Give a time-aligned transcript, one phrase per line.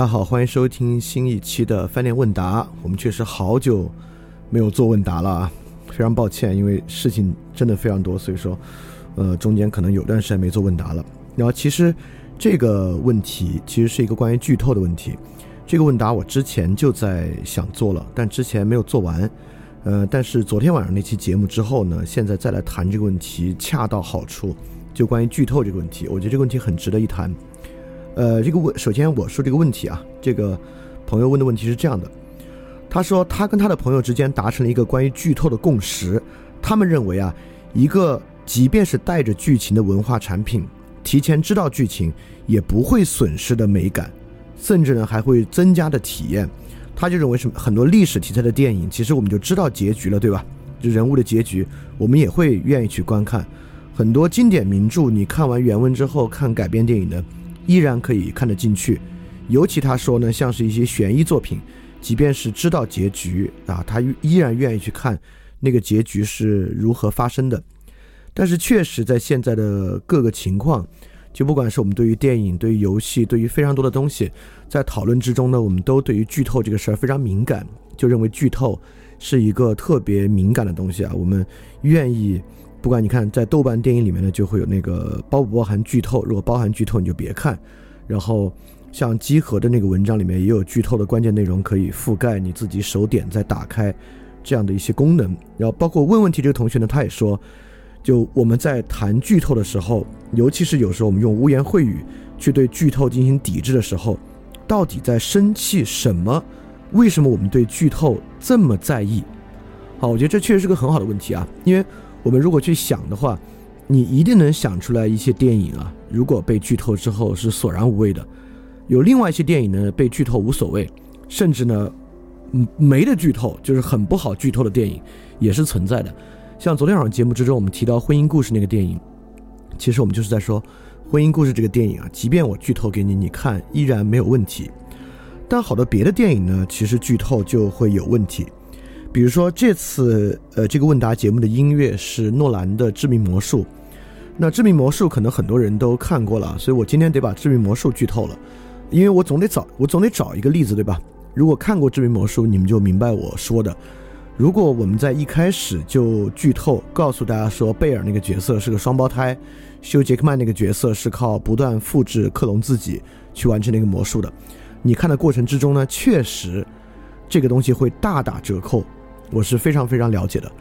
[0.00, 2.66] 大家好，欢迎收听新一期的饭店问答。
[2.82, 3.86] 我们确实好久
[4.48, 5.52] 没有做问答了啊，
[5.90, 8.58] 非常抱歉，因为事情真的非常多，所以说，
[9.16, 11.04] 呃，中间可能有段时间没做问答了。
[11.36, 11.94] 然后其实
[12.38, 15.18] 这个问题其实是一个关于剧透的问题。
[15.66, 19.30] 这个问答我之前就在想做了，但之前没有做完。
[19.84, 24.56] 呃，但是昨天晚上那期节目之后呢，现在再来谈这个问题恰到好处。
[24.94, 27.30] 就关于剧透这个问题，我觉得这个问题很值得一谈。
[28.14, 30.58] 呃，这个问，首先我说这个问题啊，这个
[31.06, 32.10] 朋友问的问题是这样的，
[32.88, 36.20] 他说他跟他的朋友之间达成了一个关于剧透的共识，
[36.60, 37.34] 他们认为啊，
[37.72, 40.66] 一个即便是带着剧情的文化产品，
[41.04, 42.12] 提前知道剧情
[42.46, 44.10] 也不会损失的美感，
[44.60, 46.48] 甚至呢还会增加的体验。
[46.96, 50.44] 他就认为什么很多历史题材的电影，其实我们就知道结局了，对吧？
[50.82, 53.46] 就人物的结局，我们也会愿意去观看。
[53.94, 57.24] 很多经典名著，你看完原文之后看改编电影的。
[57.66, 59.00] 依然可以看得进去，
[59.48, 61.60] 尤其他说呢，像是一些悬疑作品，
[62.00, 65.18] 即便是知道结局啊，他依然愿意去看
[65.60, 67.62] 那个结局是如何发生的。
[68.32, 70.86] 但是确实在现在的各个情况，
[71.32, 74.30] 就不管是我们对于电影、对于游戏、对于非常多的东西，
[74.68, 78.80] 在讨论之中呢，我们都对于剧透这个事儿非常敏感，就认为剧透
[79.18, 81.46] 是一个特别敏感的东西啊，我们
[81.82, 82.40] 愿意。
[82.82, 87.58] 不管你看，在豆瓣电影里面呢，就会有那个包不包含剧透，如果包含剧透，你就别看。
[88.06, 88.50] 然后
[88.90, 93.94] 像集合的那个文章里面也有剧透的关键内容可以覆盖，你自己手点再打开
[94.42, 95.36] 这样的一些功能。
[95.58, 97.38] 然后包括问问题这个同学呢，他也说，
[98.02, 101.98] 就我们在谈剧透的时候，尤其是有时候我们用污言秽语
[102.38, 104.18] 去对剧透进行抵制的时候，
[104.66, 106.42] 到底在生气什么？
[106.92, 109.22] 为什么我们对剧透这么在意？
[109.98, 111.84] 好，我觉得这确实是个很好的问题啊，因为。
[112.22, 113.38] 我们如果去想的话，
[113.86, 115.92] 你一定能想出来一些电影啊。
[116.08, 118.26] 如果被剧透之后是索然无味的，
[118.88, 120.88] 有另外一些电影呢，被剧透无所谓，
[121.28, 121.92] 甚至呢，
[122.52, 125.00] 嗯，没得剧透，就是很不好剧透的电影
[125.38, 126.14] 也是存在的。
[126.58, 129.00] 像昨天晚上节目之中我们提到《婚姻故事》那个电影，
[129.78, 130.60] 其实我们就是在说，
[131.10, 134.70] 《婚姻故事》这个电影啊，即便我剧透给你，你看依然没有问题。
[135.48, 138.46] 但好多别的电影呢，其实剧透就会有问题。
[139.12, 143.62] 比如说这次呃这个问答节目的音乐是诺兰的《致命魔术》，
[144.36, 148.38] 那《致命魔术》可能很多人都看过了，所以我今天得把《致命魔术》剧透了，
[148.88, 151.00] 因为我总得找我总得找一个例子对吧？
[151.34, 153.76] 如果看过《致命魔术》，你们就明白我说的。
[154.36, 159.36] 如果我们在一开始就剧透，告诉大家说贝尔那个角色是个双胞胎，
[159.82, 163.02] 休·杰克曼那个角色是靠不断复制克隆自己
[163.34, 164.32] 去完成那个魔术的，
[164.82, 166.64] 你看的过程之中呢，确实
[167.28, 168.84] 这个东西会大打折扣。
[169.30, 170.52] 我是非常非常了解的，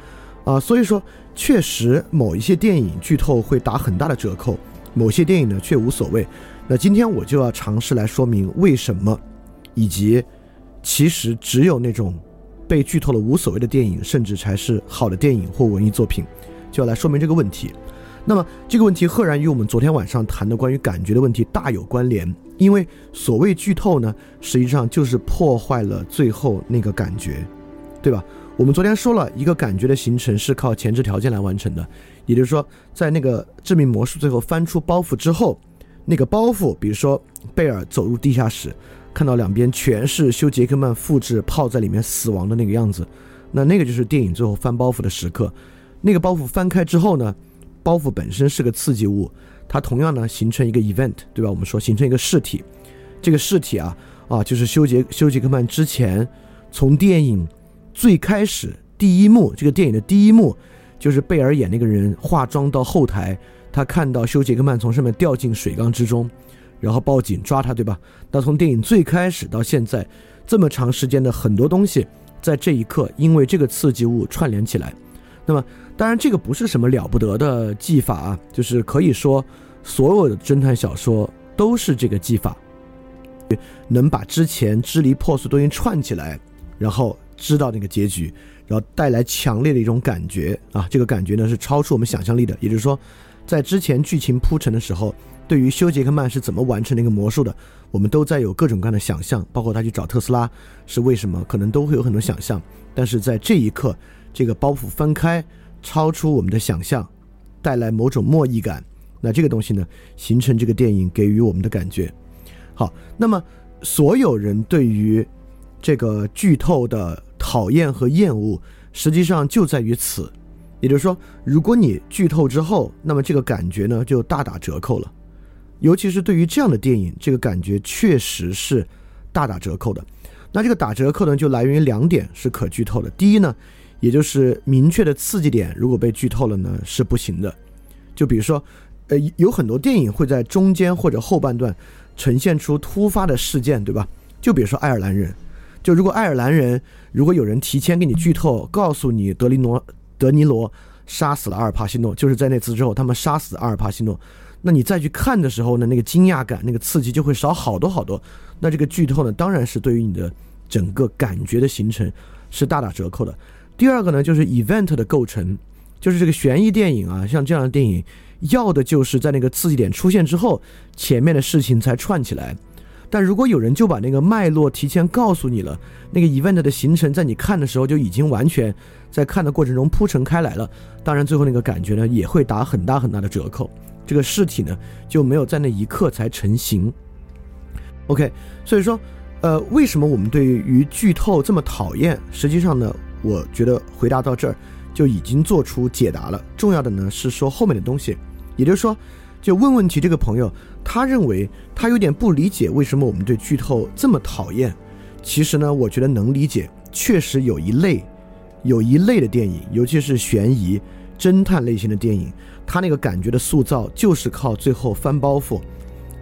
[0.46, 1.02] 啊，所以说
[1.34, 4.58] 确实某一些电影剧透会打很大的折扣，
[4.94, 6.26] 某些电影呢却无所谓。
[6.68, 9.20] 那今天我就要尝试来说明为什么，
[9.74, 10.24] 以及
[10.84, 12.14] 其实只有那种
[12.68, 16.24] 被剧透了无所谓的电影，甚至才是好的电影或文艺作品，
[16.72, 17.72] 就要来说明这个问题。
[18.26, 27.44] 那么这个问题赫然与我们昨天晚上谈的关于感觉的问题大有关联，因为所谓剧透呢，实际上就是破坏了最后那个感觉，
[28.02, 28.24] 对吧？
[28.60, 31.88] 我们昨天说了一个感觉的形成是靠前置条件来完成的，
[32.26, 35.58] 也就是说，在那个致命魔术最后翻出包袱之后，
[36.04, 37.24] 那个包袱，比如说
[37.56, 38.76] 贝尔走入地下室，
[39.14, 43.08] 看到两边全是休·杰克曼复制泡在里面死亡的那个样子，
[43.50, 45.50] 那那个就是电影最后翻包袱的时刻。
[46.02, 47.34] 那个包袱翻开之后呢，
[47.82, 49.32] 包袱本身是个刺激物，
[49.70, 51.50] 它同样呢形成一个 event，对吧？
[51.50, 52.62] 我们说形成一个事体，
[53.22, 53.96] 这个事体啊
[54.28, 56.28] 啊就是休杰休·杰克曼之前
[56.74, 57.48] 从电影。
[58.00, 60.56] 最开始第一幕，这个电影的第一幕，
[60.98, 63.38] 就是贝尔演那个人化妆到后台，
[63.74, 66.30] 他看到休·杰克曼从上面掉进水缸之中，
[66.80, 68.00] 然后报警抓他，对吧？
[68.32, 70.08] 那从电影最开始到现在，
[70.48, 72.08] 这么长时间的很多东西，
[72.42, 74.94] 在这一刻因为这个刺激物串联起来。
[75.46, 75.62] 那么，
[75.98, 79.44] 当然这个不是什么了不得的技法啊，就是可以说
[79.84, 82.56] 所有的侦探小说都是这个技法。
[83.90, 86.40] 能把之前支离破碎东西串起来，
[86.78, 88.32] 然后知道那个结局，
[88.68, 92.56] 然后带来强烈的一种感觉啊，这个感觉呢是超出我们想象力的。
[92.60, 93.00] 也就是说，
[93.48, 95.16] 在之前剧情铺陈的时候，
[95.48, 97.56] 对于休·杰克曼是怎么完成那个魔术的，
[97.90, 100.48] 我们都在有各种各样的想象，包括他去找特斯拉
[100.86, 102.62] 是为什么，可能都会有很多想象。
[102.94, 103.98] 但是在这一刻，
[104.34, 105.44] 这个包袱翻开，
[105.82, 107.08] 超出我们的想象，
[107.62, 108.84] 带来某种莫意感。
[109.22, 112.14] 那这个东西呢，形成这个电影给予我们的感觉。
[112.74, 113.42] 好，那么
[113.82, 115.28] 所有人对于
[115.82, 118.62] 这个剧透的讨厌和厌恶，
[118.94, 120.32] 实际上就在于此。
[120.80, 125.12] 也就是说，如果你剧透之后，那么这个感觉呢就大打折扣了。
[125.80, 128.86] 尤其是对于这样的电影，这个感觉确实是
[129.32, 130.06] 大打折扣的。
[130.52, 133.10] 那这个打折扣呢，就来源于两点是可剧透的。
[133.12, 133.56] 第一呢，
[134.00, 137.54] 也就是明确的刺激点，如果被剧透了呢是不行的。
[138.14, 138.64] 就比如说，
[139.08, 141.76] 呃，有很多电影会在中间或者后半段。
[142.18, 144.06] 呈现出突发的事件，对吧？
[144.42, 145.34] 就比如说爱尔兰人，
[145.82, 146.82] 就如果爱尔兰人，
[147.12, 149.86] 如果有人提前给你剧透，告诉你德尼罗
[150.18, 150.72] 德尼罗
[151.08, 154.20] 杀死了阿尔帕西诺，就是在那次之后，他们杀死阿尔帕西诺，
[154.62, 158.22] 那你再去看的时候呢，那个惊讶感、那个刺激就会少好多好多。
[158.60, 160.32] 那这个剧透呢，当然是对于你的
[160.68, 162.12] 整个感觉的形成
[162.50, 163.34] 是大打折扣的。
[163.78, 165.58] 第二个呢，就是 event 的构成，
[166.00, 168.04] 就是这个悬疑电影啊，像这样的电影。
[168.52, 170.62] 要的就是在那个刺激点出现之后，
[170.96, 172.56] 前面的事情才串起来。
[173.10, 175.78] 但如果有人就把那个脉络提前告诉你了，
[176.12, 178.74] 那个 event 的形成在你看的时候就已经完全
[179.10, 180.70] 在看的过程中铺陈开来了。
[181.04, 183.70] 当然，最后那个感觉呢也会打很大很大的折扣。
[184.06, 184.78] 这个事体呢
[185.08, 186.92] 就没有在那一刻才成型。
[188.08, 188.32] OK，
[188.66, 189.00] 所以说，
[189.42, 192.20] 呃，为什么我们对于剧透这么讨厌？
[192.32, 194.56] 实际上呢，我觉得回答到这儿
[194.94, 196.44] 就已经做出解答了。
[196.58, 198.18] 重要的呢是说后面的东西。
[198.56, 198.98] 也就是说，
[199.42, 200.52] 就问问题这个朋友，
[200.92, 204.74] 他认为他有点不理解为什么我们对剧透这么讨厌。
[205.22, 206.68] 其实呢，我觉得能理解。
[206.92, 208.04] 确实有一类，
[208.64, 210.82] 有一类的电影，尤其是悬疑、
[211.16, 212.34] 侦探类型的电影，
[212.66, 215.62] 它那个感觉的塑造就是靠最后翻包袱，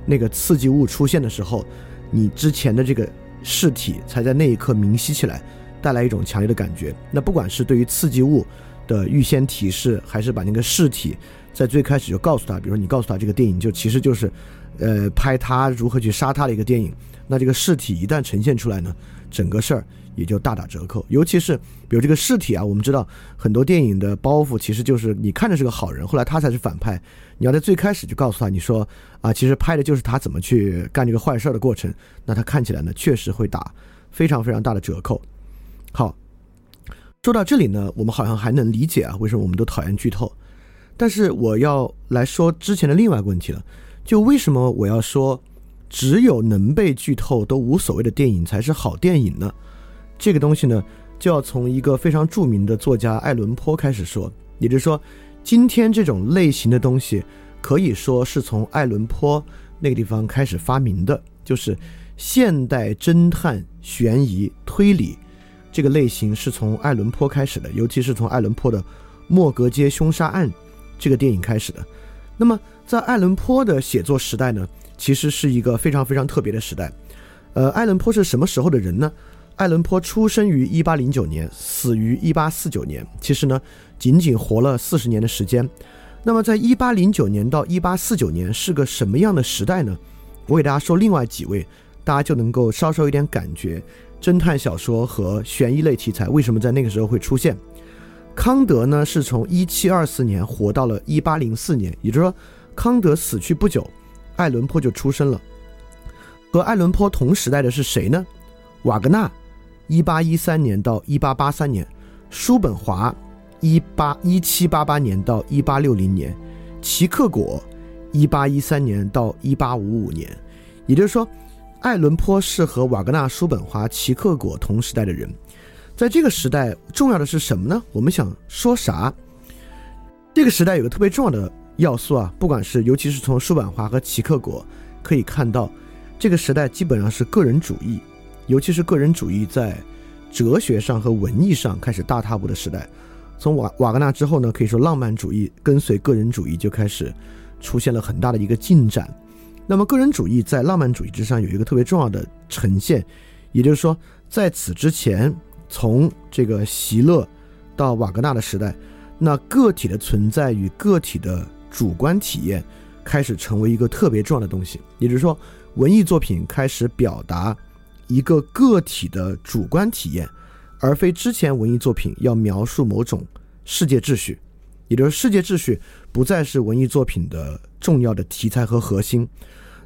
[0.05, 1.65] 那个刺激物出现的时候，
[2.11, 3.07] 你之前的这个
[3.43, 5.41] 尸体才在那一刻明晰起来，
[5.81, 6.93] 带来一种强烈的感觉。
[7.09, 8.45] 那不管是对于刺激物
[8.85, 11.15] 的预先提示，还是把那个尸体。
[11.57, 14.31] 在最开始就告诉他，比如说你告诉他这个电影就其实就是，
[14.77, 16.93] 呃，拍他如何去杀他的一个电影。
[17.25, 18.95] 那这个尸体一旦呈现出来呢，
[19.31, 19.83] 整个事儿
[20.13, 21.03] 也就大打折扣。
[21.09, 21.57] 尤其是
[21.89, 27.01] 比如这个尸体啊，我们知道很多电影的包袱其实就是你看着是个好人，后来他才是反派。
[27.39, 28.87] 你要在最开始就告诉他，你说
[29.21, 31.91] 啊，其实拍的就是他怎么去干这个坏事儿的过程。
[32.23, 33.73] 那他看起来呢，确实会打
[34.11, 35.19] 非常非常大的折扣。
[35.91, 36.15] 好，
[37.23, 40.31] 说到这里呢，我们好像还能理解啊，为什么我们都讨厌剧透。
[40.97, 43.63] 但是我要来说之前的另外一个问题了，
[44.03, 45.39] 就为什么我要说
[45.87, 49.53] 只有能被剧透都无所谓的电影才是好电影呢？
[50.17, 50.83] 这个东西呢，
[51.19, 54.31] 就要从一个非常著名的作家爱伦坡开始说。
[54.59, 54.99] 也就是说，
[55.43, 57.23] 今天这种类型的东西
[57.61, 59.43] 可以说是从爱伦坡
[59.79, 61.77] 那个地方开始发明的，就是
[62.17, 65.15] 现代侦探、悬疑、推理
[65.71, 68.81] 这个类型是从爱伦坡开始的，尤其是从爱伦坡的
[69.27, 70.49] 《莫格街凶杀案》。
[70.97, 71.85] 这个电影开始的，
[72.37, 76.91] 那么在爱伦坡的写作时代呢，其实是一个非常非常特别的时代。
[77.53, 79.11] 呃，爱伦坡是什么时候的人呢？
[79.55, 83.59] 爱伦坡出生于一八零九年，死于一八四九年，其实呢，
[83.97, 85.67] 仅仅活了四十年的时间。
[86.23, 89.97] 那么在一八零九年到一八四九年是个什么样的时代呢？
[90.45, 91.65] 我给大家说另外几位，
[92.03, 93.81] 大家就能够稍稍有点感觉，
[94.21, 97.57] 侦探小说和悬疑类题材为什么在那个时候会出现。
[98.37, 102.33] 康德呢，是从一七二四年活到了一八零四年，也就是说，
[102.75, 103.85] 康德死去不久，
[104.35, 105.41] 爱伦坡就出生了。
[106.53, 108.23] 和爱伦坡同时代的是谁呢？
[108.83, 109.29] 瓦格纳，
[109.87, 111.83] 一八一三年到一八八三年；
[112.29, 113.13] 叔本华，
[113.59, 116.31] 一八一七八八年到一八六零年；
[116.79, 117.61] 齐克果，
[118.11, 120.29] 一八一三年到一八五五年。
[120.85, 121.27] 也就是说，
[121.81, 125.27] 爱伦坡是和瓦格纳、叔本华、齐克果同时代的人。
[125.97, 127.83] 在这个时代，重要的是什么呢？
[127.91, 129.11] 我们想说啥？
[130.31, 134.63] 这个时代有个特别重要的要素啊，不管是尤其是从叔本华和齐克果
[135.01, 135.71] 可以看到，
[136.19, 137.99] 这个时代基本上是个人主义，
[138.45, 139.75] 尤其是个人主义在
[140.31, 142.87] 哲学上和文艺上开始大踏步的时代。
[143.39, 147.11] 从瓦瓦格纳之后呢，可以说浪漫主义跟随个人主义就开始
[147.59, 149.11] 出现了很大的一个进展。
[149.65, 153.03] 那么个人主义在浪漫主义之上有一个特别重要的呈现，
[153.51, 153.97] 也就是说，
[154.29, 155.35] 在此之前。
[155.69, 157.27] 从这个席勒
[157.75, 158.75] 到瓦格纳的时代，
[159.17, 162.63] 那个体的存在与个体的主观体验
[163.03, 164.79] 开始成为一个特别重要的东西。
[164.99, 165.37] 也就是说，
[165.75, 167.55] 文艺作品开始表达
[168.07, 170.27] 一个个体的主观体验，
[170.79, 173.25] 而非之前文艺作品要描述某种
[173.65, 174.39] 世界秩序，
[174.87, 175.79] 也就是世界秩序
[176.11, 179.27] 不再是文艺作品的重要的题材和核心。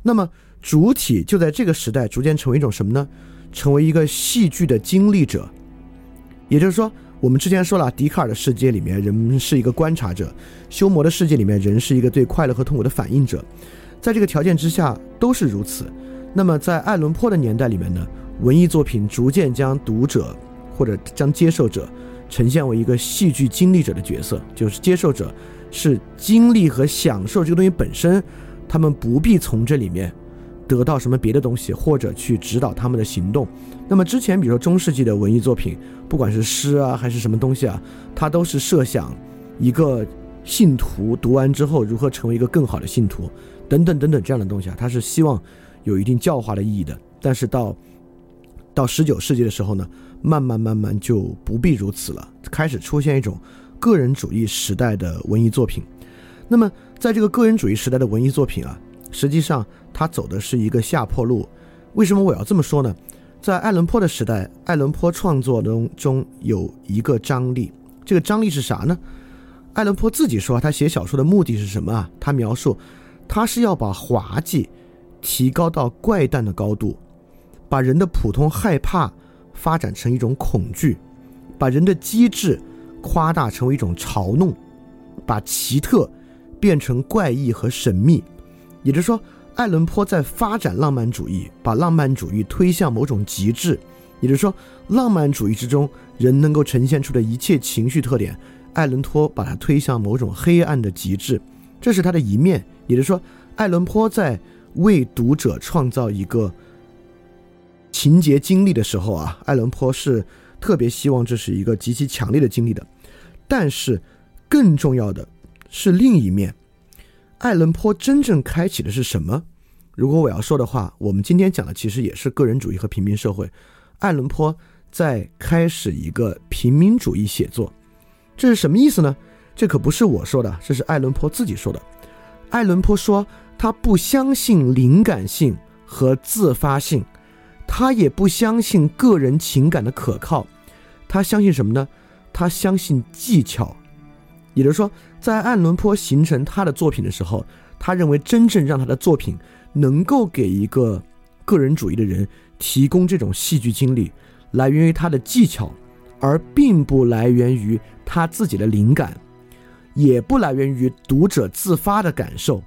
[0.04, 0.30] 那么
[0.62, 3.08] 主体就在这个时代逐渐成为一种什么呢？
[3.52, 5.50] 成为一个戏剧的经历者。
[6.52, 6.92] 也就是说，
[7.22, 10.36] 我们之前说了，笛卡尔的世界里面人是一个观察者，
[10.70, 13.42] 修谟的世界里面人是一个对快乐和痛苦的反应者。
[14.02, 15.90] 在这个条件之下都是如此。
[16.34, 18.06] 那么在爱伦坡的年代里面呢，
[18.42, 20.36] 文艺作品逐渐将读者
[20.76, 21.88] 或者将接受者
[22.28, 25.34] 呈现为一个戏剧经历者的角色，就是接受者
[25.72, 28.22] 是经历和享受这个东西本身，
[28.68, 30.12] 他们不必从这里面
[30.78, 33.48] 得到什么别的东西，或者去指导他们的行动。
[33.88, 37.82] 那么之前比如说中世纪的文艺作品，不管是诗啊还是什么东西啊，
[38.16, 39.16] 它都是设想
[39.60, 40.06] 一个
[40.44, 43.30] 信徒读完之后如何成为一个更好的信徒。
[43.70, 45.42] 等等等等这样的东西啊，他是希望
[45.84, 46.98] 有一定教化的意义的。
[47.22, 47.76] 但是到
[48.74, 49.88] 到十九世纪的时候呢，
[50.22, 53.38] 慢慢慢慢就不必如此了，开始出现一种
[53.80, 55.84] 个人主义时代的文艺作品。
[56.48, 58.78] 那么在这个个人主义时代的文艺作品啊，
[59.12, 61.48] 实际上他走的是一个下坡路。
[61.94, 62.96] 为什么我要这么说呢？
[63.42, 67.72] 在爱伦坡的时代，爱伦坡创作中中有一个张力，
[68.06, 68.98] 这个张力是啥呢？
[69.74, 72.10] 爱伦坡自己说，他写小说的目的是什么啊？
[72.20, 72.78] 他描述。
[73.28, 74.70] 他是要把滑稽
[75.22, 76.98] 提高到怪诞的高度，
[77.70, 79.10] 把人的普通害怕
[79.54, 80.98] 发展成一种恐惧，
[81.58, 82.62] 把人的机智
[83.02, 84.54] 夸大成为一种嘲弄，
[85.26, 86.10] 把奇特
[86.60, 88.22] 变成怪异和神秘。
[88.84, 89.22] 也就是说，
[89.56, 93.80] 爱伦坡在发展浪漫主义，把浪漫主义推向某种极致。
[94.20, 94.54] 也就是说，
[94.90, 98.38] 浪漫主义之中人能够呈现出的一切情绪特点，
[98.74, 101.42] 爱伦坡把它推向某种黑暗的极致。
[101.80, 102.64] 这是他的一面。
[102.88, 103.22] 也就是说，
[103.56, 104.40] 爱伦坡在
[104.76, 106.54] 为读者创造一个
[107.92, 110.24] 情节经历的时候啊，爱伦坡是
[110.60, 112.86] 特别希望这是一个极其强烈的经历的。
[113.48, 114.02] 但是，
[114.48, 115.28] 更重要的
[115.70, 116.54] 是另一面，
[117.42, 119.42] 爱伦坡真正开启的是什么？
[119.96, 123.50] 如果我要说的话，我们今天讲的其实也是个人主义和平民社会。
[123.98, 124.56] 爱伦坡
[124.92, 127.74] 在开始一个平民主义写作，
[128.38, 129.18] 这是什么意思呢？
[129.56, 131.82] 这可不是我说的，这是爱伦坡自己说的。
[132.52, 133.26] 爱伦坡说
[133.58, 137.04] ：“他不相信灵感性和自发性，
[137.66, 140.46] 他也不相信个人情感的可靠。
[141.08, 141.88] 他相信什么呢？
[142.32, 143.76] 他相信技巧。
[144.54, 144.90] 也就是说，
[145.20, 147.46] 在爱伦坡形成他的作品的时候，
[147.80, 149.38] 他认为真正让他的作品
[149.74, 151.02] 能够给一个
[151.46, 152.28] 个人主义的人
[152.60, 154.12] 提供这种戏剧经历，
[154.52, 155.72] 来源于他的技巧，
[156.20, 159.16] 而并不来源于他自己的灵感。”
[159.94, 162.64] 也不来源于读者自发的感受，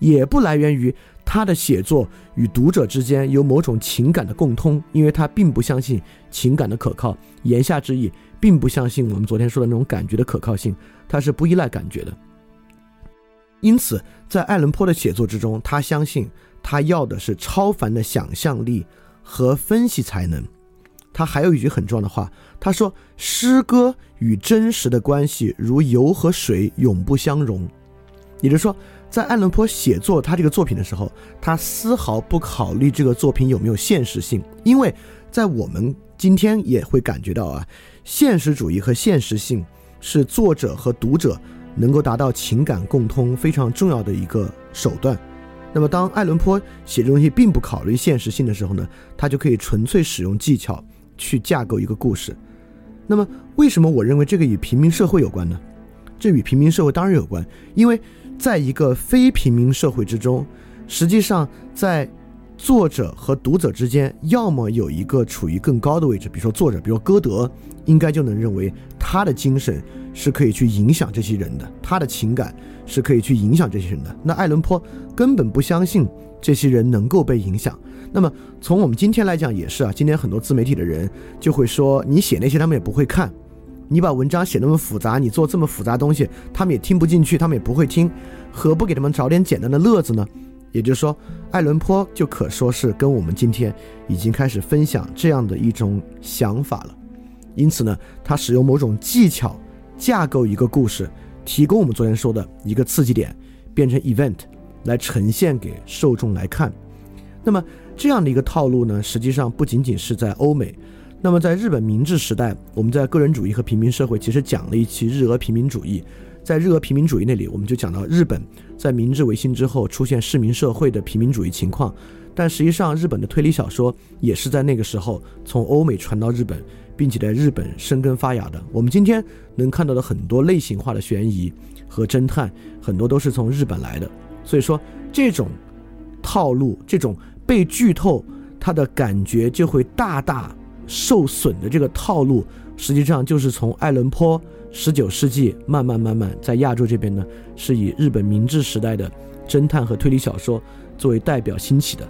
[0.00, 0.92] 也不来源于
[1.30, 7.14] 他的写作与读者之间有某种情感的共通，因为他并不相信情感的可靠。
[7.42, 10.74] 言下之意，并不相信我们昨天说的那种感觉的可靠性，
[11.06, 12.16] 他是不依赖感觉的。
[13.60, 16.30] 因此，在爱伦坡的写作之中，他相信
[16.62, 18.86] 他要的是超凡的想象力
[19.22, 20.42] 和分析才能。
[21.12, 27.68] 他还有一句很重要的话，他说：“诗歌与真实的关系如油和水，永不相容。”
[28.40, 28.74] 也就是说，
[29.10, 31.10] 在爱伦坡写作他这个作品的时候，
[31.40, 34.94] 他丝毫不考虑这个作品有没有现实性，因为
[35.30, 37.66] 在我们今天也会感觉到啊，
[38.04, 39.64] 现实主义和现实性
[40.00, 41.40] 是作者和读者
[41.74, 45.18] 能够达到情感共通非常重要的一个手段。
[45.72, 50.84] 那么，当爱伦坡写这东西并不考虑现实性的时候呢，他就可以纯粹使用技巧。
[51.20, 52.32] 去架构一个故事，
[53.08, 55.60] 那么为什么我认为这个与平民社会有关呢？
[56.16, 58.00] 这与平民社会当然有关，因为
[58.38, 60.46] 在一个非平民社会之中，
[60.86, 62.08] 实际上在
[62.56, 67.50] 作者和读者之间，要么有一个处于更高的位置，比如说作者，比如说歌德，
[67.84, 69.82] 应该就能认为他的精神
[70.14, 72.54] 是可以去影响这些人的，他的情感
[72.86, 74.16] 是可以去影响这些人的。
[74.22, 74.82] 那爱伦坡
[75.14, 76.08] 根本不相信
[76.40, 77.78] 这些人能够被影响。
[78.10, 83.32] 那么从我们今天来讲也是啊，今天很多自媒体的人就会说，你写那些他们也不会看，
[83.88, 88.10] 你把文章写那么复杂，你做这么复杂东西，他们也听不进去，他们也不会听，
[88.52, 90.26] 何不给他们找点简单的乐子呢？
[90.72, 91.16] 也就是说，
[91.50, 93.74] 爱伦坡就可说是跟我们今天
[94.06, 96.94] 已经开始分享这样的一种想法了。
[97.54, 99.58] 因此呢，他使用某种技巧
[99.96, 101.10] 架构一个故事，
[101.44, 103.34] 提供我们昨天说的一个刺激点，
[103.72, 104.36] 变成 event
[104.84, 106.72] 来呈现给受众来看。
[107.42, 107.62] 那么。
[108.00, 110.72] 这样的一个套路呢，实际上不仅仅是在欧美，
[111.20, 116.02] 那么在日本明治时代，我们在个人主义和平民社会其实讲了一期日俄平民主义，
[116.44, 118.40] 在日俄平民主义那里，我们就讲到日本
[118.76, 121.92] 在明治维新之后出现市民社会的平民主义情况，
[122.36, 126.62] 但实际上日本的推理小说也是在那个时候从欧美传到日本，
[126.96, 128.62] 并且在日本生根发芽的。
[128.70, 129.22] 我们今天
[129.56, 131.52] 能看到的很多类型化的悬疑
[131.88, 132.48] 和侦探，
[132.80, 134.08] 很多都是从日本来的。
[134.44, 134.80] 所以说，
[135.12, 135.48] 这种
[136.22, 138.24] 套路，这种被剧透，
[138.60, 140.54] 它的感觉就会大大
[140.88, 142.44] 受损的这个套路，
[142.76, 144.40] 实际上就是从爱伦坡
[144.72, 149.08] 十九世纪慢慢慢慢在亚洲这边呢，是以日本明治时代的
[149.46, 150.60] 侦探和推理小说
[150.96, 152.08] 作为代表兴起的。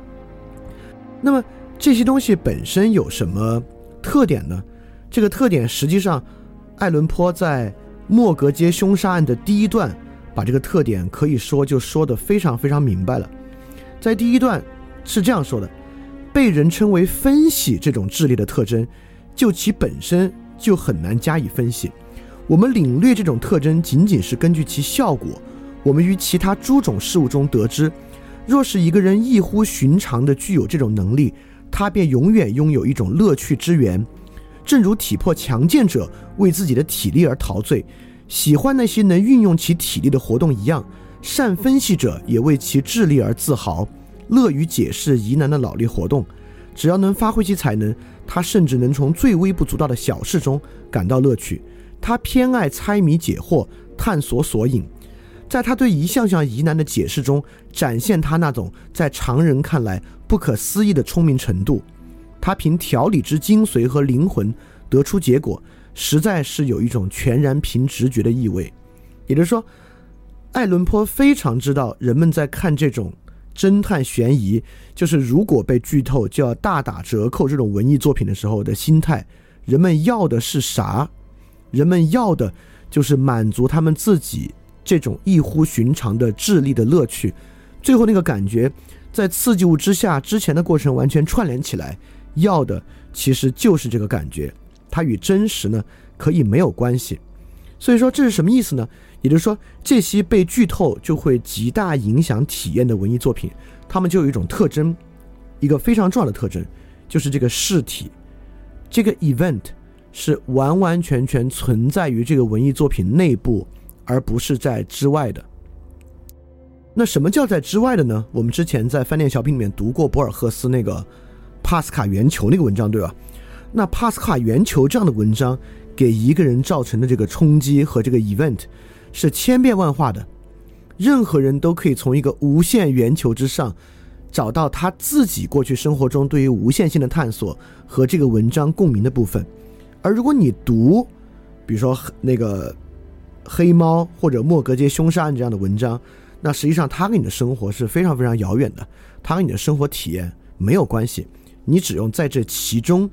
[1.20, 1.44] 那么
[1.78, 3.62] 这些东西本身有什么
[4.00, 4.62] 特点呢？
[5.10, 6.22] 这个特点实际上，
[6.76, 7.74] 爱伦坡在
[8.06, 9.94] 莫格街凶杀案的第一段，
[10.34, 13.28] 把这个特点可以说就说的非常非常明白了。
[14.00, 14.62] 在第一段
[15.04, 15.68] 是这样说的：
[16.32, 18.86] 被人称为分析这种智力的特征，
[19.34, 21.90] 就其本身就很难加以分析。
[22.46, 25.30] 我们领略这种特征，仅仅是根据其效果。
[25.82, 27.90] 我们于其他诸种事物中得知。
[28.46, 31.34] 若是一个人异乎寻常的具有这种能力，
[31.70, 34.04] 他便永远拥有一种乐趣之源。
[34.64, 37.84] 正如体魄强健者为自己的体力而陶醉，
[38.26, 40.84] 喜欢那些能运用其体力的活动一样，
[41.20, 43.86] 善分析者也为其智力而自豪，
[44.28, 46.24] 乐于解释疑难的脑力活动。
[46.74, 47.94] 只要能发挥其才能，
[48.26, 51.60] 他甚至能从最微不足道的小事中感到乐趣。
[52.00, 53.66] 他偏爱猜谜解惑，
[53.96, 54.86] 探索索引。
[55.48, 57.42] 在他对一项项疑难的解释中，
[57.72, 61.82] 展现他那种在常人看来不可思议的聪明程度。
[62.40, 64.54] 他凭条理之精髓和灵魂
[64.88, 65.60] 得出结果，
[65.94, 68.72] 实在是有一种全然凭直觉的意味。
[69.26, 69.64] 也就是说，
[70.52, 73.12] 爱伦坡非常知道人们在看这种
[73.58, 74.62] 侦探悬疑，
[74.94, 79.26] 就是如果被剧透就要大打折扣这种文艺作品的时候的心态。
[79.64, 81.10] 人们要的是啥？
[81.72, 82.54] 人们要的
[82.88, 84.54] 就是满足他们自己。
[84.84, 87.34] 这种异乎寻常的智力的乐趣，
[87.82, 88.72] 最后那个感觉，
[89.12, 91.98] 在刺激物之下，之前的过程完全串联起来，
[92.36, 94.50] 要的其实就是这个感觉，
[94.90, 95.84] 它与真实呢
[96.16, 97.20] 可以没有关系。
[97.78, 98.88] 所以说这是什么意思呢？
[99.20, 103.50] 也就是说，这些被剧透就会极大影响体验的文艺作品，
[103.88, 104.96] 它们就有一种特征，
[105.60, 106.64] 一个非常重要的特征，
[107.08, 108.10] 就是这个事体，
[108.88, 109.62] 这个 event
[110.12, 113.66] 是完完全全存在于这个文艺作品内部。
[114.10, 115.44] 而不是在之外的。
[116.94, 118.24] 那什么叫在之外的呢？
[118.32, 121.06] 我们之前在饭店小品里面读过博尔赫斯那个
[121.62, 123.14] 帕斯卡圆球那个文章，对吧？
[123.70, 125.58] 那帕斯卡圆球这样的文章
[125.94, 128.60] 给一个人造成的这个冲击和这个 event
[129.12, 130.26] 是千变万化的。
[130.96, 133.74] 任何人都可以从一个无限圆球之上
[134.30, 139.44] 找到他自己过去生活中对于无限性的探索和这个文章共鸣的部分。
[140.02, 141.06] 而如果你读，
[141.66, 142.74] 比如说那个。
[143.50, 145.98] 黑猫或者莫格街凶杀案这样的文章，
[146.42, 148.86] 那实际上它跟你的生活是非常非常遥远的，
[149.22, 151.26] 它跟你的生活体验没有关系。
[151.64, 153.08] 你只用在这其中，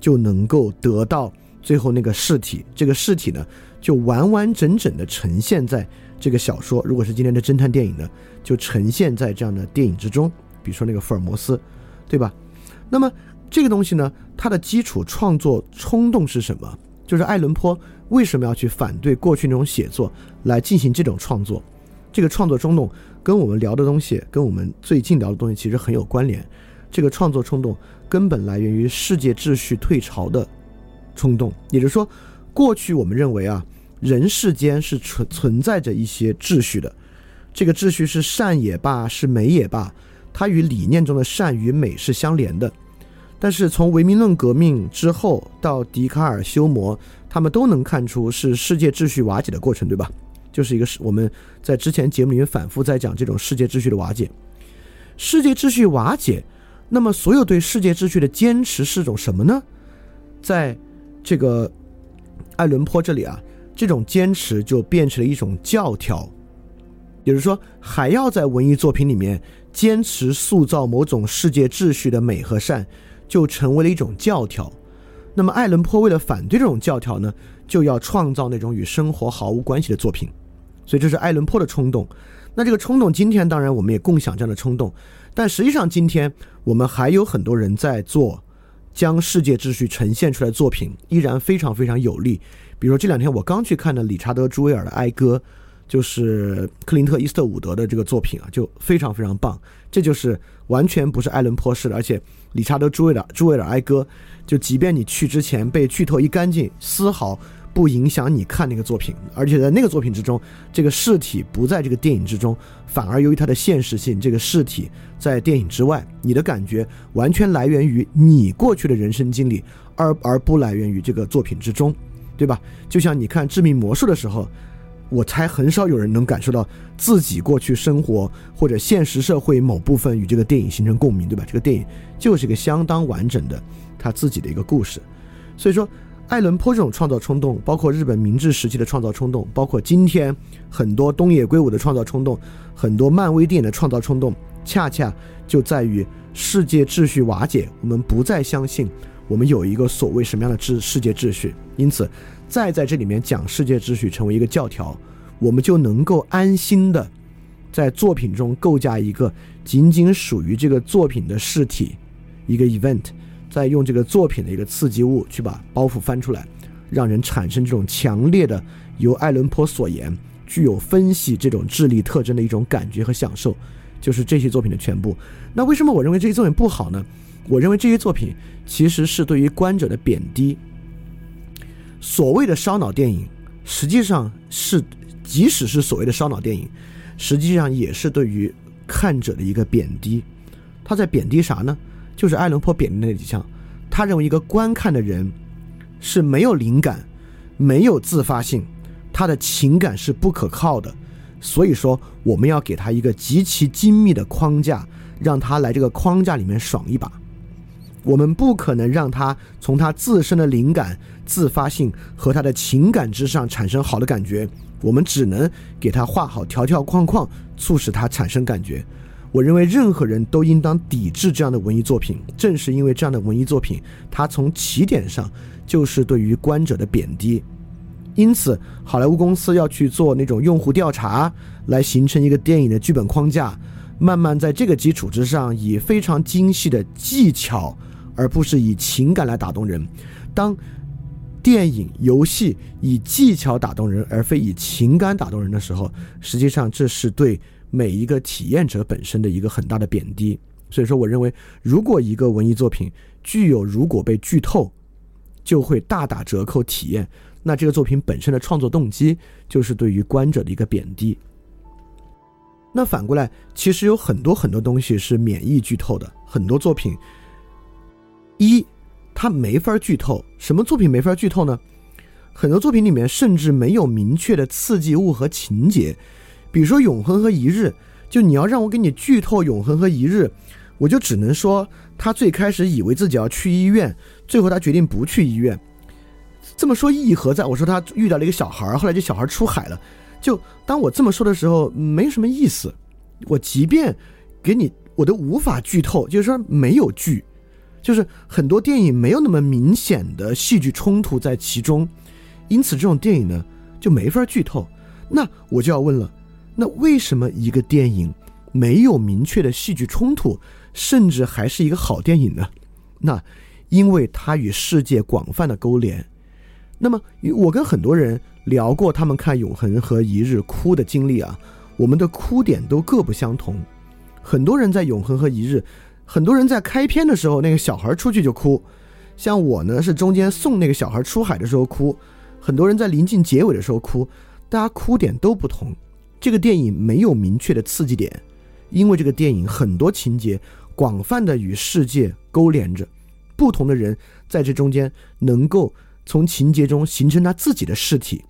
[0.00, 1.32] 就能够得到
[1.62, 2.64] 最后那个尸体。
[2.74, 3.46] 这个尸体呢，
[3.80, 5.86] 就完完整整的呈现在
[6.18, 6.82] 这个小说。
[6.84, 8.08] 如果是今天的侦探电影呢，
[8.42, 10.30] 就呈现在这样的电影之中。
[10.62, 11.60] 比如说那个福尔摩斯，
[12.08, 12.32] 对吧？
[12.88, 13.10] 那么
[13.48, 16.78] 这个东西呢，它的基础创作冲动是什么？
[17.06, 17.78] 就是爱伦坡。
[18.10, 21.62] 为什么要去反对过去那种写作来进行这种创作？
[22.12, 22.90] 这个创作冲动
[23.22, 26.44] 跟我们聊的东西，跟我们最近聊的东西其实很有关联。
[26.90, 27.76] 这个创作冲动
[28.08, 30.44] 根本来源于世界秩序退潮的
[31.20, 32.08] 冲动，也就是说，
[32.54, 33.62] 过去我们认为啊，
[34.00, 36.90] 人世间是存存在着一些秩序的，
[37.52, 39.92] 这个秩序是善也罢，是美也罢，
[40.32, 42.72] 它与理念中的善与美是相连的。
[43.38, 46.98] 但是从唯名论革命之后到笛卡尔、修谟。
[47.32, 50.10] 他们都能看出是世界秩序瓦解的过程，对吧？
[50.50, 51.30] 就是一个是我们
[51.62, 54.28] 在之前节目里面反复在讲这种世界秩序的瓦解。
[55.16, 56.42] 世界秩序瓦解，
[56.88, 59.62] 那么所有对世界秩序的坚持是种什么呢？
[60.42, 60.76] 在
[61.22, 61.70] 这个
[62.56, 63.40] 爱伦坡这里啊，
[63.74, 66.28] 这种坚持就变成了一种教条，
[67.24, 69.40] 也就是说，还要在文艺作品里面
[69.72, 72.86] 坚持塑造某种世界秩序的美和善，
[73.28, 74.70] 就成为了一种教条。
[75.34, 77.32] 那么，爱伦坡为了反对这种教条呢，
[77.66, 80.28] 就要创造那种与生活毫无关系的作品，
[80.84, 82.06] 所以这是爱伦坡的冲动。
[82.52, 84.92] 那这个冲动，今天当然我们也共享这样的冲动，
[85.32, 86.30] 但实际上今天
[86.64, 88.42] 我们还有很多人在做
[89.00, 92.38] 将世界秩序呈现出来的作品，依然非常非常有力。
[92.78, 95.38] 比如说这两天我刚去看的理查德·朱维尔的《哀歌》，
[95.88, 99.58] 就是克林特·伊斯特伍德的这个作品啊，就非常非常棒。
[99.90, 102.20] 这就是完全不是艾伦坡式的，而且
[102.52, 104.02] 理查德·朱维尔朱维尔《哀歌》。
[104.46, 107.40] 就即便你去之前被剧透一干净，丝毫
[107.72, 110.40] 不影响你看那个作品，而且在那个作品之中，
[110.72, 112.56] 这个事体不在这个电影之中，
[112.86, 119.62] 反而由于它的现实性，这个事体在电影之外，你的感觉完全来源于你过去的人生经历，
[119.94, 121.94] 而而不来源于这个作品之中，
[122.36, 122.60] 对吧？
[122.88, 124.48] 就像你看《致命魔术》的时候，
[125.08, 131.44] 我猜很少有人能感受到自己过去生活或者现实社会某部分与这个电影形成共鸣，对吧？
[131.46, 131.86] 这个电影
[132.18, 133.62] 就是一个相当完整的
[133.96, 135.00] 他自己的一个故事，
[135.56, 135.88] 所以说。
[136.30, 140.34] 爱伦坡这种创造冲动，包括日本明治时期的创造冲动，包括今天
[140.70, 142.38] 很多东野圭吾的创造冲动，
[142.72, 144.32] 很多漫威电影的创造冲动，
[144.64, 145.12] 恰恰
[145.48, 148.88] 就在于世界秩序瓦解，我们不再相信
[149.26, 152.08] 我们有一个所谓什么样的秩世界秩序，因此
[152.48, 154.96] 再在这里面讲世界秩序成为一个教条，
[155.40, 157.10] 我们就能够安心的
[157.72, 161.96] 在作品中构架一个仅仅属于这个作品的实体，
[162.46, 163.06] 一个 event。
[163.50, 166.46] 再用这个作品的一个刺激物去把包袱翻出来，
[166.88, 168.62] 让人产生这种强烈的
[168.98, 173.56] 由爱伦坡所言具有分析这种智力特征的一种感觉和享受，
[174.00, 175.16] 就是这些作品的全部。
[175.52, 177.04] 那为什么我认为这些作品不好呢？
[177.48, 178.32] 我认为这些作品
[178.64, 180.56] 其实是对于观者的贬低。
[182.00, 183.26] 所谓的烧脑电影，
[183.64, 184.82] 实际上是
[185.24, 186.68] 即使是所谓的烧脑电影，
[187.16, 188.52] 实际上也是对于
[188.86, 190.22] 看者的一个贬低。
[190.84, 191.76] 他在贬低啥呢？
[192.20, 193.42] 就是爱伦坡贬的那几项，
[193.88, 195.32] 他认为一个观看的人
[196.00, 197.02] 是没有灵感、
[197.56, 198.62] 没有自发性，
[199.10, 200.94] 他的情感是不可靠的。
[201.40, 204.86] 所以说，我们要给他一个极其精密的框架，
[205.18, 207.10] 让他来这个框架里面爽一把。
[208.02, 214.46] 我们不可能让他从他自身的灵感、自发性和他的情感之上产生好的感觉，
[214.82, 218.84] 我们只能给他画好条条框框，促使他产生感觉。
[219.32, 225.30] 我认为任何人都应当抵制这样的文艺作品，正是因为这样的文艺作品，它从起点上
[225.64, 227.42] 就是对于观者的贬低。
[228.16, 231.32] 因此，好莱坞公司要去做那种用户调查，
[231.66, 233.56] 来形成一个电影的剧本框架，
[234.00, 237.76] 慢慢在这个基础之上，以非常精细的技巧，
[238.16, 239.86] 而不是以情感来打动人。
[240.34, 240.56] 当
[241.40, 245.90] 电影、游戏以技巧打动人，而非以情感打动人的时候，
[246.20, 247.40] 实际上这是对。
[247.70, 250.38] 每一个体验者本身的一个很大的贬低，
[250.70, 252.90] 所以说，我认为，如果一个文艺作品
[253.22, 254.70] 具有如果被剧透，
[255.42, 257.08] 就会大打折扣体验，
[257.42, 259.16] 那这个作品本身的创作动机
[259.48, 261.16] 就是对于观者的一个贬低。
[262.72, 266.96] 那反过来，其实有很多很多东西是免疫剧透的，很多作品，
[268.38, 268.64] 一，
[269.14, 270.24] 它没法剧透。
[270.38, 271.58] 什么作品没法剧透呢？
[272.32, 275.96] 很多作品里面甚至没有明确的刺激物和情节。
[276.50, 277.66] 比如说《永恒和一日》，
[278.08, 280.24] 就你要让我给你剧透《永恒和一日》，
[280.78, 283.94] 我就只能说他最开始以为自己要去医院，
[284.26, 285.58] 最后他决定不去医院。
[286.56, 287.44] 这么说意义何在？
[287.44, 289.80] 我说他遇到了一个小孩，后来这小孩出海了。
[290.20, 292.74] 就当我这么说的时候，没什么意思。
[293.26, 293.94] 我即便
[294.42, 297.24] 给你，我都无法剧透，就是说没有剧，
[297.80, 301.88] 就是很多电影没有那么明显的戏剧冲突在其中，
[302.48, 303.44] 因此这种电影呢
[303.78, 304.66] 就没法剧透。
[305.08, 306.10] 那我就要问了。
[306.60, 308.12] 那为什么一个电影
[308.52, 310.38] 没有明确的戏剧冲突，
[310.74, 312.46] 甚至还是一个好电影呢？
[312.98, 313.18] 那
[313.70, 316.04] 因为它与世界广泛的勾连。
[316.78, 317.00] 那么
[317.34, 321.38] 我跟很多人聊过，他们看《永恒》和《一日》哭的经历啊，
[321.78, 323.58] 我们的哭点都各不相同。
[324.20, 325.56] 很多人在《永恒》和《一日》，
[326.04, 328.62] 很多人在开篇的时候那个小孩出去就哭，
[329.16, 331.96] 像我呢是中间送那个小孩出海的时候哭，
[332.38, 334.06] 很多人在临近结尾的时候哭，
[334.50, 335.74] 大家哭点都不同。
[336.20, 338.22] 这个电影没有明确的刺激点，
[338.68, 340.38] 因为这个电影很多情节
[340.74, 342.86] 广泛的与世界勾连着，
[343.36, 343.96] 不同的人
[344.28, 345.72] 在这中间能够
[346.04, 348.22] 从情节中形成他自己的事体，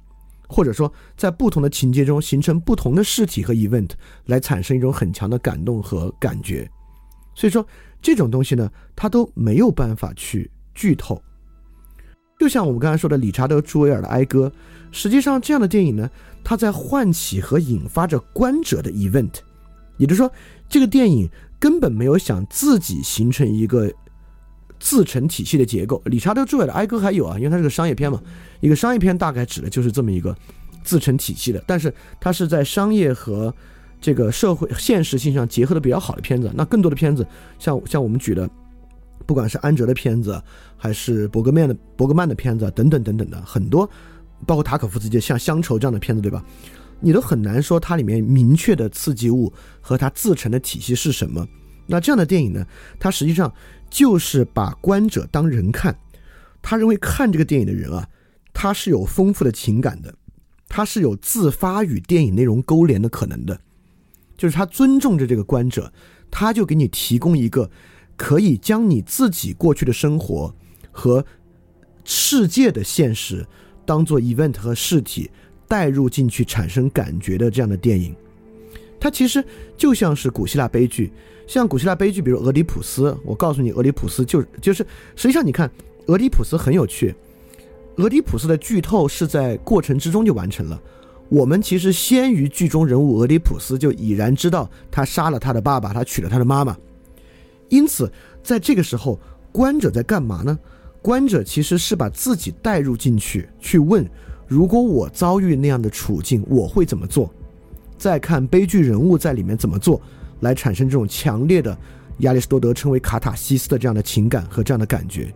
[0.48, 3.90] 或者说在不同的情节中形成不同的事体和 event
[4.26, 6.70] 来产生一种很强的感动和感觉。
[7.34, 7.66] 所以说
[8.00, 11.20] 这种东西呢，它都没有办法去剧透。
[12.40, 14.48] 就像我们刚才说的理查德·朱维尔的《哀歌》，
[14.90, 16.10] 实际上这样的电影呢。
[16.42, 19.30] 它在唤起和引发着观者的 event，
[19.98, 20.32] 也就是说，
[20.70, 23.92] 这个电影根本没有想自己形成一个
[24.78, 26.00] 自成体系的结构。
[26.06, 28.18] 理查德·朱维尔的《哀歌》还有啊，因为它是个商业片嘛，
[28.60, 30.34] 一个商业片大概指的就是这么一个
[30.82, 31.62] 自成体系的。
[31.66, 33.54] 但是它是在商业和
[34.00, 36.50] 这个社会现实性上结合的比较好的片子。
[36.54, 37.24] 那更多的片子，
[37.58, 38.48] 像像我们举的，
[39.26, 40.42] 不管是安哲的片子，
[40.76, 43.88] 还是伯格曼的伯格曼的片子等等等等的很多。
[44.46, 46.44] 包括塔可夫斯基像《乡愁》这样的片子，对吧？
[47.00, 51.46] 你都很难说它里面明确的刺激物和它自成的体系是什么。
[51.86, 52.66] 那这样的电影呢？
[52.98, 53.52] 它实际上
[53.90, 55.96] 就是把观者当人看。
[56.62, 58.06] 他认为看这个电影的人啊，
[58.52, 60.14] 他是有丰富的情感的，
[60.68, 63.58] 他是有自发与电影内容勾连的可能的，
[64.36, 65.92] 就是他尊重着这个观者，
[66.30, 67.70] 他就给你提供一个
[68.20, 70.54] 可以将你自己过去的生活
[70.92, 71.24] 和
[72.04, 73.46] 世界的现实
[73.86, 75.30] 当做 event 和事体
[75.66, 78.14] 带入进去产生感觉的这样的电影。
[79.00, 79.42] 它其实
[79.74, 81.10] 就像是古希腊悲剧，
[81.46, 83.16] 像古希腊悲剧，比如俄狄浦斯。
[83.24, 85.70] 我告诉你，俄狄浦斯就就是，实际上你看，
[86.08, 87.14] 俄狄浦斯很有趣。
[87.96, 90.78] 俄狄浦斯的剧透是在过程之中就完成了。
[91.30, 96.76] 我们其实先于剧中人物俄狄浦斯就已然知道他杀了他的爸爸，他娶了他的妈妈。
[97.70, 99.18] 因此，在这个时候，
[99.50, 100.58] 观者在干嘛呢？
[101.00, 104.06] 观者其实是把自己带入进去，去问：
[104.46, 107.32] 如果我遭遇那样的处境，我会怎么做？
[107.96, 110.00] 再看悲剧人物在里面怎么做，
[110.40, 111.76] 来产生这种强烈的
[112.18, 115.32] 亚里士多德称为卡塔西斯的这样的情感和这样的感觉。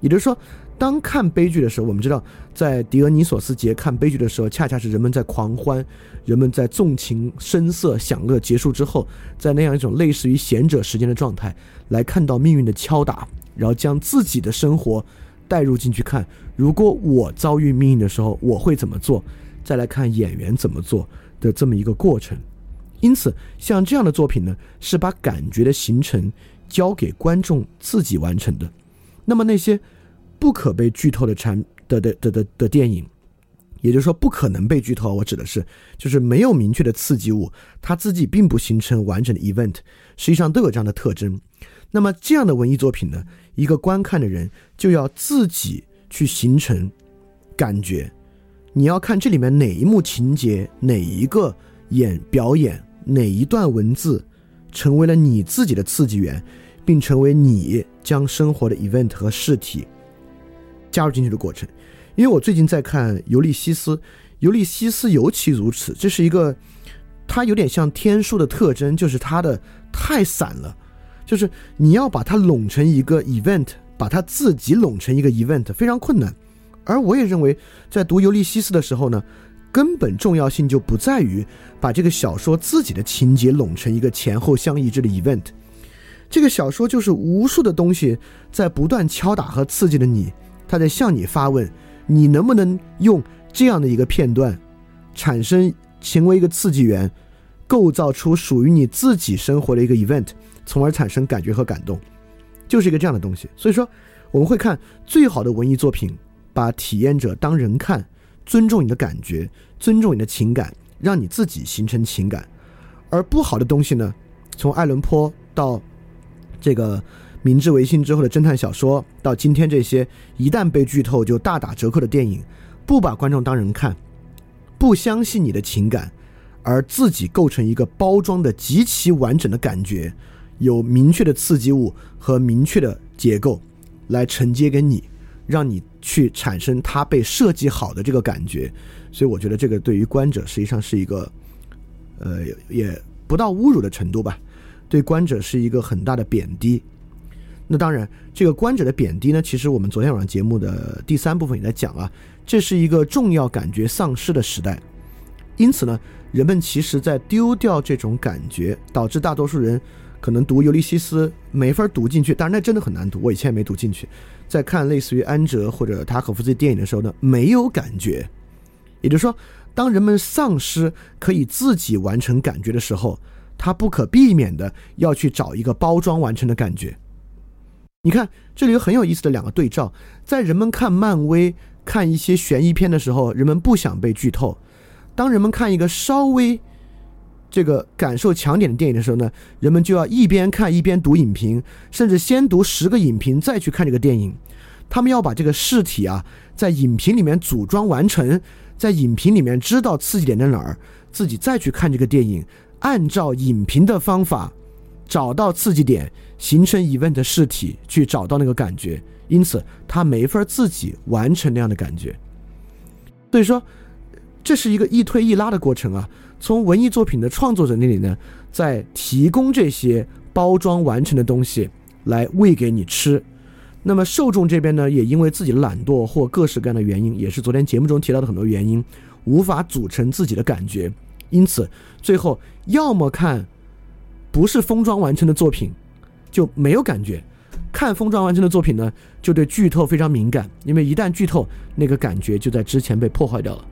[0.00, 0.36] 也就是说，
[0.78, 2.22] 当看悲剧的时候，我们知道，
[2.54, 5.84] 在狄俄尼索斯节看悲剧的时候，恰恰是人们在狂欢，
[6.24, 9.06] 人们在纵情声色享乐结束之后，
[9.38, 11.54] 在那样一种类似于贤者时间的状态，
[11.88, 15.04] 来看到命运的敲打，然后将自己的生活
[15.46, 19.22] 带入进去看，如果我遭遇命运的时候，我会怎么做？
[19.62, 21.08] 再来看演员怎么做。
[21.40, 22.38] 的这么一个过程，
[23.00, 26.32] 因此像这样的作品呢，是把感觉的形成
[26.70, 28.72] 交给观众自己完成的。
[29.26, 29.78] 那么那些
[30.44, 33.02] 不可被剧透的产的的的的的电影，
[33.80, 35.64] 也就是说不可能被剧透，我指的是
[35.96, 39.76] 就是没有明确的刺激物，它自己并不形成完整的 event，
[40.18, 41.40] 实际上都有这样的特征。
[41.90, 46.92] 那么这样的文艺作品呢，一个观看的人就要自己去形成
[47.56, 48.12] 感觉。
[48.74, 51.56] 你要看这里面哪一幕情节，哪一个
[51.88, 54.22] 演表演，哪一段文字，
[54.70, 56.44] 成为了你自己的刺激源，
[56.84, 59.86] 并成为你将生活的 event 和事体
[60.94, 61.68] 加入进去的过程。
[62.14, 63.96] 因为我最近在看《尤利西斯》，
[64.38, 66.54] 《尤利西斯》尤其如此，这是一个，
[67.26, 69.60] 它有点像天书的特征，就是它的
[69.92, 70.76] 太散了，
[71.26, 73.66] 就是你要把它拢成一个 event，
[73.98, 76.32] 把它自己拢成一个 event，非常困难。
[76.84, 77.58] 而我也认为，
[77.90, 79.20] 在读《尤利西斯》的时候呢，
[79.72, 81.44] 根本重要性就不在于
[81.80, 85.46] 把这个小说自己的情节拢成一个前后相一致的 event。
[86.30, 88.16] 这个小说就是无数的东西
[88.52, 90.32] 在不断敲打和刺激着你，
[90.66, 91.70] 他在向你发问：
[92.06, 93.22] 你能不能用
[93.52, 94.58] 这样的一个片段，
[95.14, 97.10] 产生成为一个刺激源，
[97.66, 100.28] 构造出属于你自己生活的一个 event，
[100.66, 101.98] 从而产生感觉和感动，
[102.68, 103.48] 就是一个这样的东西。
[103.56, 103.88] 所以说，
[104.30, 106.16] 我们会看最好的文艺作品。
[106.54, 108.06] 把体验者当人看，
[108.46, 109.50] 尊重你的感觉，
[109.80, 112.48] 尊重你的情感，让你自己形成情感。
[113.10, 114.14] 而不好的东西呢，
[114.56, 115.82] 从爱伦坡到
[116.60, 117.02] 这个
[117.44, 122.42] 明治维新之后的侦探小说，到今天这些一旦被剧透就大打折扣的电影，
[122.86, 123.94] 不把观众当人看，
[124.78, 126.10] 不相信你的情感，
[126.62, 130.10] 而自己构成一个包装的极其完整的感觉，
[130.58, 133.60] 有明确的刺激物和明确的结构
[134.08, 135.04] 来承接给你。
[135.46, 138.72] 让你去产生它被设计好的这个感觉，
[139.12, 141.30] 所以我觉得这个对于观者实际上是一个，
[142.18, 142.38] 呃，
[142.70, 144.38] 也不到侮辱的程度吧，
[144.88, 146.82] 对观者是一个很大的贬低。
[147.66, 152.10] 那当然，这个观者的贬低呢，其实我们昨天晚上节目的第三部分也在讲啊，
[152.44, 154.80] 这是一个重要感觉丧失的时代，
[155.56, 155.98] 因此呢，
[156.32, 159.80] 人们其实在丢掉这种感觉，导致大多数人。
[160.20, 163.20] 可能读《尤利西斯》没法读进去，但是那真的很难读。
[163.22, 164.08] 我以前也没读进去。
[164.48, 168.26] 在看类似于安哲或者塔可夫斯基电影的时候呢，没有感觉。
[169.02, 169.36] 也就是说，
[169.74, 173.20] 当人们丧失可以自己完成感觉的时候，
[173.58, 176.96] 他不可避免的要去找一个包装完成的感觉。
[178.06, 179.90] 你看，这里有很有意思的两个对照。
[180.26, 181.54] 在人们看漫威、
[181.86, 184.58] 看一些悬疑片的时候，人们不想被剧透；
[185.14, 186.60] 当人们看一个稍微……
[187.50, 194.34] 这个感受强点的电影的时候呢，人们就要一边看一边读影评，甚至先读十个影评再去看这个电影。
[194.90, 196.22] 他们要把这个试体啊，
[196.54, 198.38] 在影评里面组装完成，
[198.76, 200.76] 在影评里面知道刺激点在哪儿，
[201.10, 202.44] 自己再去看这个电影，
[202.80, 204.52] 按照影评的方法
[205.06, 209.02] 找到刺激点，形成 event 的试体，去找到那个感觉。
[209.28, 212.14] 因此，他没法自己完成那样的感觉。
[213.30, 213.62] 所以说，
[214.42, 216.08] 这是一个一推一拉的过程啊。
[216.38, 218.16] 从文艺作品的创作者那里呢，
[218.52, 221.70] 在提供这些包装完成的东西
[222.04, 223.22] 来喂给你吃。
[223.82, 228.84] 那么受众这边呢，也因为自己的懒惰或各式各样的原因，也是昨天节目中提到的很多原因，
[229.24, 230.92] 无法组成自己的感觉。
[231.30, 231.68] 因此，
[232.02, 233.44] 最后要么看
[234.34, 235.72] 不是封装完成的作品，
[236.28, 237.22] 就没有感觉；
[237.70, 238.92] 看封装完成的作品呢，
[239.22, 243.64] 就对剧透非常敏感，因为一旦剧透，那个感觉就在之前被破坏掉了。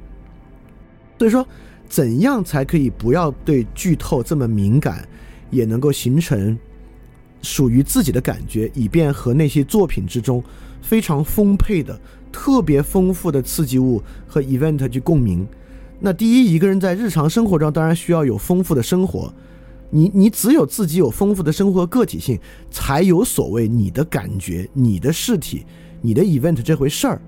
[1.19, 1.45] 所以说，
[1.89, 5.05] 怎样才可以不要对剧透这么敏感，
[5.51, 6.57] 也能够形成
[7.43, 10.41] 属于自己的感觉，以便和那些作品之中
[10.81, 15.45] 非常丰沛的、特别丰富的刺激物和 event 去共鸣？
[15.99, 19.35] 那第一，一个人在日常生活中当然需要有丰富的生活。
[19.95, 25.67] 你你只有自己有丰富的生活个体性，才有所谓你的感觉、你的事体、
[26.01, 27.21] 你的 event 这回事儿，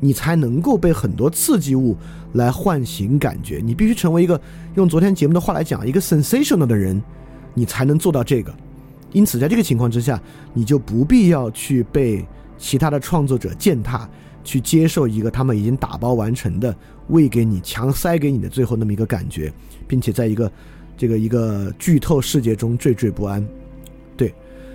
[0.00, 1.96] 你才能够被很多刺激物
[2.32, 3.62] 来唤醒感觉。
[3.64, 4.40] 你必须成为一个
[4.74, 7.00] 用昨天节目的话来讲，一个 sensational 的人，
[7.54, 8.52] 你才能做到这个。
[9.12, 10.20] 因此，在这个情况之下，
[10.52, 12.26] 你就不必要去被
[12.58, 14.10] 其他的创作者践踏，
[14.42, 16.74] 去接受一个他们已经打包完成的、
[17.06, 19.52] 喂给你、强塞给你的最后那么一个感觉，
[19.86, 20.50] 并且在一个。
[20.98, 23.42] 这个一个剧透世界中惴惴不安，
[24.16, 24.34] 对，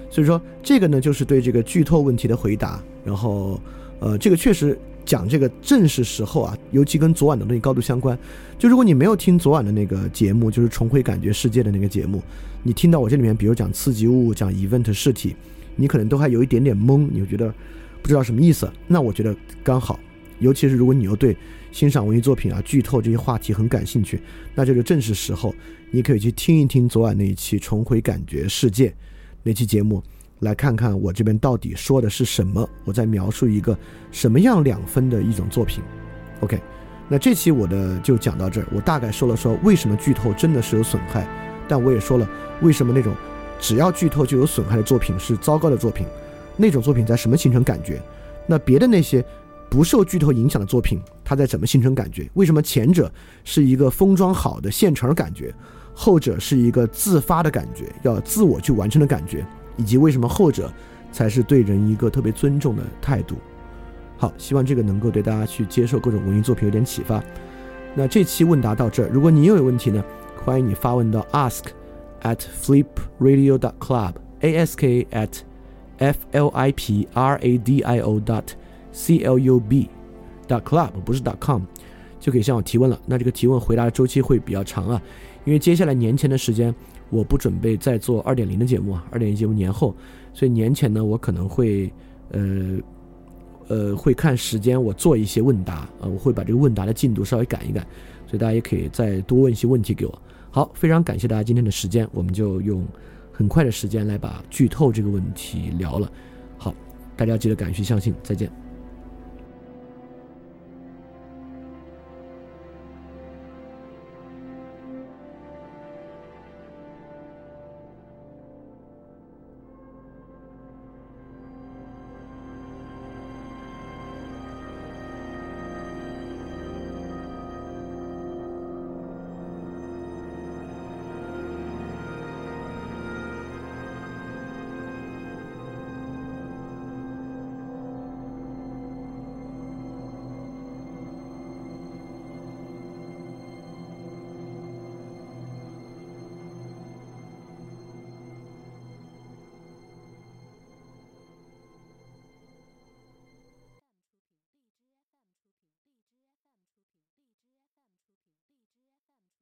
[0.09, 2.81] 所以说这个呢就是对这个剧透问题的回答。
[3.05, 3.59] 然后，
[3.99, 8.17] 呃，这个确实讲这个正是时候啊，尤其跟昨晚的东西高度相关。
[8.57, 12.23] 就如果你没有听昨晚的那个节目，就是重回感觉世界的那个节目，
[12.63, 15.35] 你听到我这里面，比如讲刺激物、讲 event 实体，
[15.75, 17.53] 你可能都还有一点点懵，你就觉得
[18.01, 18.71] 不知道什么意思。
[18.87, 19.99] 那我觉得刚好，
[20.39, 21.35] 尤其是如果你又对
[21.73, 24.21] 欣赏文艺作品啊、剧透这些话题很感兴趣，
[24.53, 25.53] 那就是正是时候。
[25.89, 28.89] 你可以去听一听昨晚那一期《重回感觉世界》
[29.41, 30.01] 那期节目，
[30.39, 32.67] 来看看我这边到底说的是什么。
[32.83, 33.75] 我在描述一个
[34.11, 35.83] 什么样两分的一种作品。
[36.41, 36.61] OK，
[37.09, 38.67] 那这期我的就讲到这儿。
[38.71, 41.27] 我大概说了说为什么剧透真的是有损害，
[41.67, 42.29] 但我也说了
[42.61, 43.15] 为什么那种
[43.59, 46.05] 只要剧透就有损害的作品是糟糕的作品。
[46.55, 47.99] 那种作品在什么形成感觉？
[48.45, 49.23] 那别的那些
[49.73, 52.29] 不受剧透影响的作品，它在怎么形成感觉？
[52.35, 53.11] 为什么前者
[53.43, 55.51] 是一个封装好的现成感觉？
[55.95, 59.43] 后者是一个自发的感觉，要自我去完成的感觉，
[59.75, 60.71] 以及为什么后者
[61.11, 63.35] 才是对人一个特别尊重的态度。
[64.15, 67.23] 好，希望这个能够对大家去接受各种文艺作品有点启发。
[67.95, 70.05] 那这期问答到这儿，如果你又有问题呢，
[70.45, 71.63] 欢迎你发问到 ask
[72.21, 75.29] at flipradio dot club，ask at
[75.97, 78.43] f l i p r a d i o dot
[78.93, 79.89] c l u b
[80.47, 81.63] dot club，不是 dot com，
[82.19, 82.97] 就可以向我提问了。
[83.05, 85.01] 那这个提问回答的周期会比较长啊。
[85.43, 86.73] 因为接下来年前的时间，
[87.09, 89.93] 我不准备再做二点零的节目啊，二点零节目年后，
[90.33, 91.91] 所以年前呢，我可能会，
[92.29, 92.77] 呃，
[93.67, 97.85] 呃，会看时间，我做一些问答，呃，我会把这个问答的进度稍微赶一赶，
[98.25, 100.21] 所以大家也可以再多问一些问题给我。
[100.49, 102.85] 好，非常感谢大家今天的时间，我们就用
[103.33, 106.09] 很快的时间来把剧透这个问题聊了。
[106.57, 106.73] 好，
[107.17, 108.62] 大家记得敢于相信，再见。